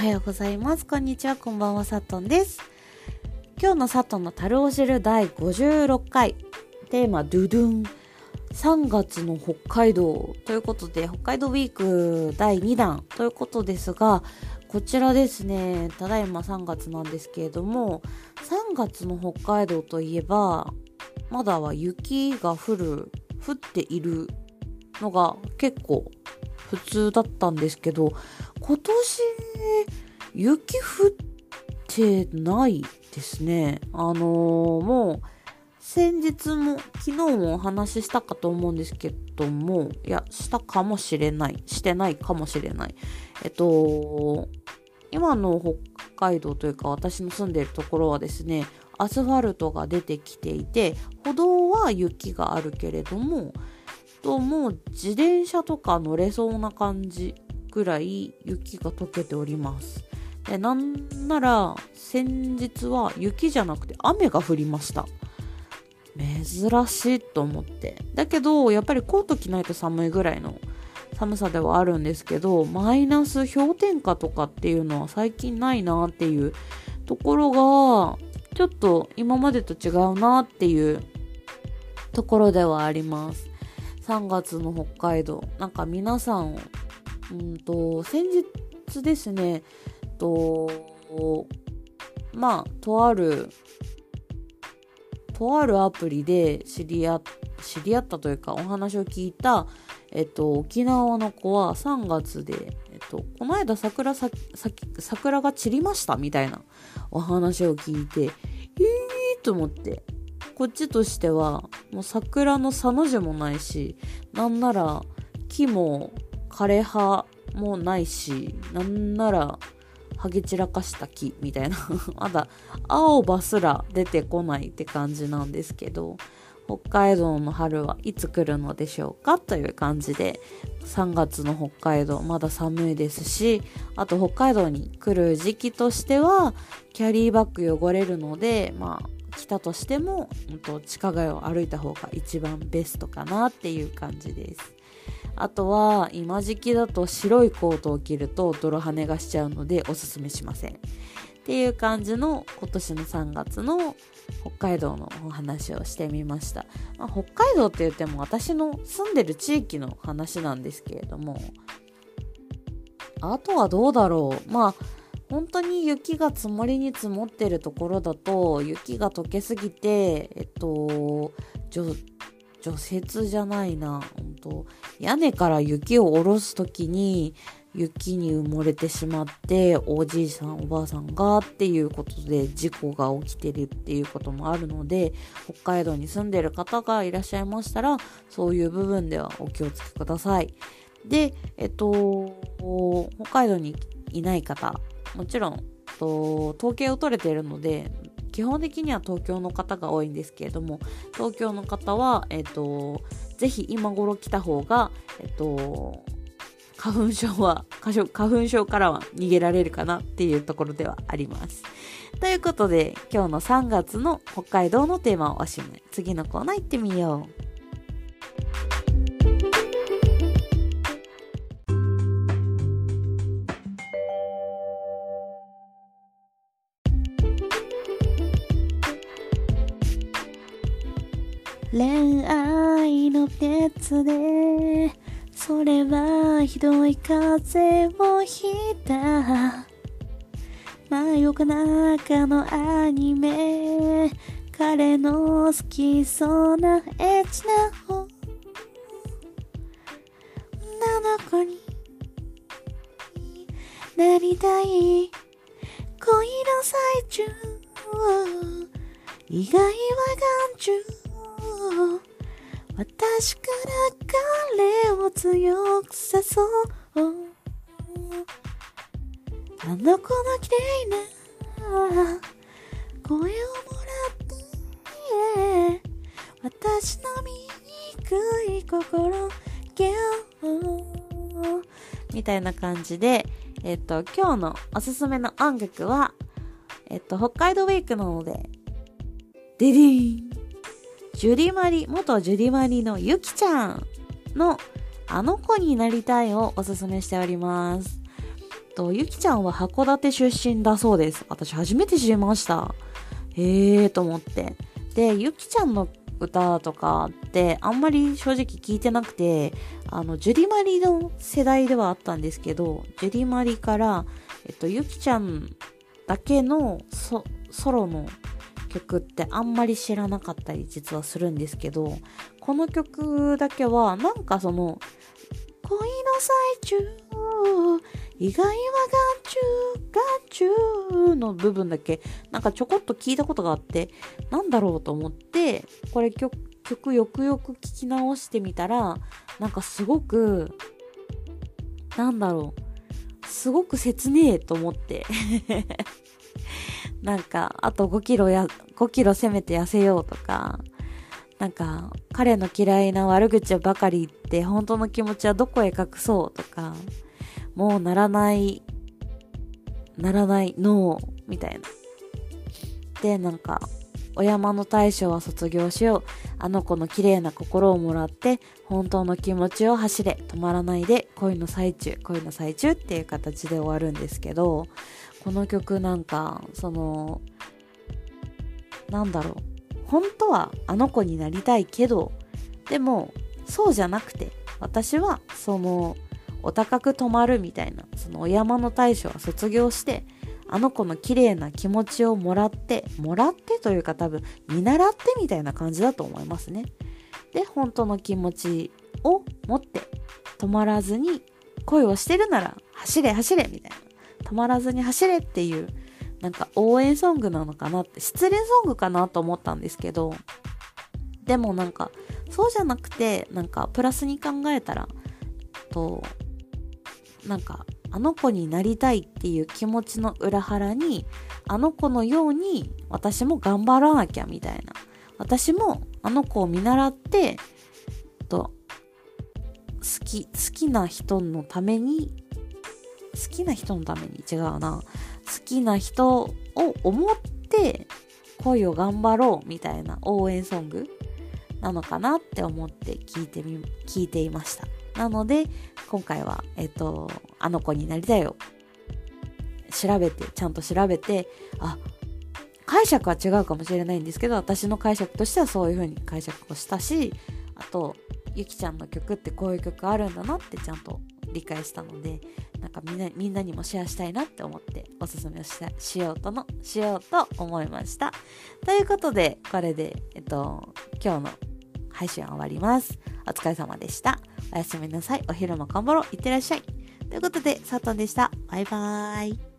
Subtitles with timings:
[0.00, 0.86] はようございます。
[0.86, 2.58] こんにちは、こんばんは、さとんです。
[3.60, 6.36] 今日のさっとんの樽を知る第56回。
[6.88, 7.82] テーマ、ドゥドゥン。
[8.54, 14.22] 3月の北海道ということで、北海道ウィーク第2弾ということですが、
[14.68, 18.00] こちらですね、ただいま3月なんですけれども、
[18.36, 20.72] 3月の北海道といえば、
[21.28, 23.12] まだは雪が降る、
[23.46, 24.28] 降っている
[25.02, 26.10] のが結構
[26.70, 28.12] 普通だったんですけど、
[28.60, 29.22] 今年、
[30.34, 31.10] 雪降っ
[31.88, 33.80] てないですね。
[33.92, 35.20] あのーもう、
[35.78, 41.62] 先日も、昨日もお話ししたかと思うんですけども、いや、したかもしれない。
[41.66, 42.94] してないかもしれない。
[43.42, 44.48] えっと、
[45.10, 48.66] 今の北海道というか私の住んでいるところはですね、
[48.98, 53.52] アスファルトが出てきていて、歩道は雪があるけれども、
[54.22, 57.34] ともう自転車とか乗れそうな感じ
[57.70, 60.04] ぐらい雪が溶けております。
[60.44, 65.06] でなんなら先日は雪じゃなくて雨が降りました。
[66.16, 67.96] 珍しいと思って。
[68.14, 70.56] だけどやっぱりコート着ないと寒いぐらいの
[71.14, 76.52] 寒さではあるんですけどマイナス氷点下とかっていうのは最近ないなっていう
[77.06, 78.18] ところが
[78.56, 81.02] ちょっと今までと違うなっていう
[82.12, 83.48] ところではあります。
[84.06, 86.56] 3月の北海道なんか皆さん
[87.30, 88.24] うんと先
[88.90, 89.62] 日ですね
[90.18, 90.68] と
[92.32, 93.50] まあとある
[95.32, 97.22] とあるアプリで知り合
[97.62, 99.66] 知り合ったというかお話を聞いた、
[100.12, 104.28] えっと、沖縄の子は3月で、えっと、この間桜さ
[104.98, 106.62] 桜が散りましたみたいな
[107.10, 110.02] お話を聞いてえーと思って
[110.54, 113.96] こっちとしてはもう桜のさの字もないし
[114.32, 115.02] なんなら
[115.48, 116.12] 木も
[116.50, 119.58] 枯れ葉もないしなんなら
[120.16, 121.76] ハゲ散らかした木みたいな
[122.16, 122.48] まだ
[122.88, 126.18] 青葉すら出てこないって感じなんですけど
[126.66, 130.40] 北海道の春はいつ来るのでしょうかという感じで
[130.84, 133.62] 3月の北海道まだ寒いですし
[133.96, 136.54] あと北海道に来る時期としては
[136.92, 144.79] キャリーバッグ汚れるのでまあ来たとしても、うん、と地下街を歩いた方が一番ベストかなっていう感じです。
[145.40, 150.74] あとは今時期だと白いコートを着ると泥跳ねがしちゃうのでおすすめしません。
[150.74, 150.76] っ
[151.42, 153.96] ていう感じの今年の3月の
[154.42, 156.66] 北海道のお話をしてみました。
[156.98, 161.40] まあ、北海道って言っても私の住んでる地域の話なんですけれども
[163.22, 164.74] あとはどうだろうまあ
[165.30, 171.32] 本当に雪が積もりに積もってるところだと雪が溶けすぎてえっと
[172.60, 174.00] 除雪じゃないな。
[174.16, 174.66] 本当。
[174.98, 177.34] 屋根から雪を下ろす時に
[177.74, 185.12] 雪に埋もれてしまっておじいさんおばあさんがっていうことで事故が起きてるっていうこともあるので
[185.44, 187.96] 北海道に住んでる方がいらっしゃいましたら
[188.28, 190.52] そういう部分ではお気をつけください。
[191.06, 192.34] でえっと
[193.22, 193.76] 北海道に
[194.10, 194.74] いない方
[195.14, 195.64] もちろん
[195.98, 197.92] と統計を取れているので
[198.30, 200.80] 基本的には東京の方が多いんですけれども
[201.14, 203.02] 東京の方は、えっと、
[203.38, 206.04] ぜひ今頃来た方が、えっと、
[206.76, 211.62] 花粉症は花粉症からは逃げられるかなっていうところではあります。
[212.20, 217.49] ということで今日の3月の北海道のテーマをおしまい次のコーナー行ってみよう。
[231.72, 234.92] 恋愛の熱で
[235.32, 239.70] それはひどい風をひいた。
[240.90, 244.10] 真夜中のアニメ
[244.50, 248.08] 彼の好きそうなエッチな女
[251.00, 251.60] の子に
[253.96, 255.10] なりたい恋の
[256.62, 256.76] 最
[257.08, 257.22] 中
[259.28, 260.99] 意外は眼中。
[262.76, 263.48] 私から
[264.86, 266.46] 彼を強くさそう
[269.62, 270.96] あの子の綺麗な
[273.06, 273.28] 声をもら
[274.14, 274.34] って
[276.42, 277.04] 私の
[278.06, 278.16] 醜
[278.56, 279.28] い心
[282.12, 283.26] みたいな感じで
[283.62, 286.12] えっと今日のおすすめの音楽は
[286.88, 288.50] えっと北海道ウィークなので
[289.58, 290.30] デディーン
[291.20, 293.86] ジュディマリ、元ジュディマリのゆきちゃん
[294.34, 294.56] の
[295.06, 298.00] あの子になりたいをおすすめしております。
[298.74, 301.26] と、ゆきちゃんは函館出身だそうです。
[301.28, 302.74] 私初めて知りました。
[303.34, 304.56] へえーと思って。
[304.94, 305.88] で、ゆきちゃんの
[306.20, 309.52] 歌とかってあんまり正直聞いてなくて、
[309.90, 314.06] あの、ジュディマリの世代ではあったんですけど、ジュディマリから、
[314.46, 315.54] えっと、ゆきちゃん
[316.06, 317.22] だけのソ
[317.70, 318.06] ロの
[318.70, 321.98] 曲ってあんまり知らなかったり実はするんですけど、
[322.40, 324.78] この曲だけはなんかその、
[325.62, 325.86] 恋の
[326.18, 326.76] 最中、
[328.18, 328.58] 意外は眼
[329.22, 330.48] 中、
[331.00, 332.00] 眼中の部分だけ
[332.30, 333.90] なんかちょこっと聞いたことがあって、
[334.30, 338.96] なんだろうと思って、これ曲、曲よくよく聞き直してみたら、
[339.38, 340.50] なんかすごく、
[341.96, 342.54] なんだろ
[343.24, 345.04] う、すごく切ねえと思って。
[347.02, 350.60] なんか、あと5キロや、5キロ攻めて痩せようとか、
[351.38, 356.74] なんか、彼の嫌いな悪口ばかり言って本当の気持ちはどこへ隠そうとか、
[357.54, 358.62] もうならない、
[359.96, 361.60] ならない、ノー、みたいな。
[363.02, 363.60] で、なんか、
[364.16, 366.02] お山の大将は卒業しよう。
[366.38, 370.18] あの子の綺麗な心をもらって、本当の気持ちを走れ。
[370.28, 374.66] 止まらないで、恋の最中、恋の最中っていう形で終わるんですけど、
[375.24, 377.20] この曲なんか、その、
[378.90, 379.34] なんだろう。
[379.86, 382.12] 本当はあの子になりたいけど、
[382.68, 383.12] でも、
[383.46, 384.30] そうじゃなくて、
[384.60, 385.96] 私は、その、
[386.42, 390.04] お高く止まるみたいな、そのお山の大将は卒業して、
[390.48, 396.64] あの子の綺麗な気持ちをもらって、もらってというか多分、見習ってみたいな感じだと思いますね。
[397.32, 398.70] で、本当の気持ち
[399.04, 399.80] を持って、
[400.38, 401.22] 止まらずに
[401.66, 403.76] 恋をしてるなら、走れ走れみたいな。
[404.24, 405.68] 止まらずに走れっていう、
[406.20, 410.14] なんか応援ソングなのかなって、失恋ソングかなと思ったんですけど、
[411.24, 411.90] でもなんか、
[412.30, 414.88] そうじゃなくて、なんかプラスに考えたら、
[415.70, 416.02] と、
[417.26, 421.06] なんか、あの子になりたいっていう気持ちの裏腹に、
[421.48, 424.72] あの子のように私も頑張らなきゃみたいな。
[425.18, 427.36] 私もあの子を見習って、
[428.28, 428.52] と、
[429.80, 432.14] 好き、好きな人のために
[433.14, 434.82] 好きな人のために違うな。
[434.82, 436.34] 好きな人を
[436.82, 437.16] 思っ
[437.48, 437.86] て
[438.42, 440.86] 恋を頑張ろうみたいな応援ソング
[441.60, 444.66] なのかなって思って聞いてみ、聞いていました。
[444.96, 445.44] なので、
[445.88, 448.36] 今回は、えっと、あの子になりたいよ。
[449.70, 451.28] 調べて、ちゃんと調べて、
[451.58, 451.78] あ、
[452.66, 457.12] 解釈は違うかもしれないんですけど、私の解釈としてはそういう風に解釈をしたし、
[457.56, 457.94] あと、
[458.34, 461.00] ゆきちゃんの曲ってこういう曲あるんだなってちゃんと
[461.32, 462.20] 理解したので、
[462.60, 468.12] なんかみんな、みんなにもシェアしたいなって思っておすすめをししようとの、しようと思いました。
[468.64, 471.30] ということで、これで、えっと、今日の
[471.92, 472.98] 配信は終わります。
[473.26, 474.18] お疲れ様でした。
[474.52, 475.24] おやすみなさい。
[475.28, 476.04] お昼も頑張ろう。
[476.12, 476.62] いってらっしゃい。
[476.62, 478.30] ということで、佐藤でした。
[478.48, 479.49] バイバーイ。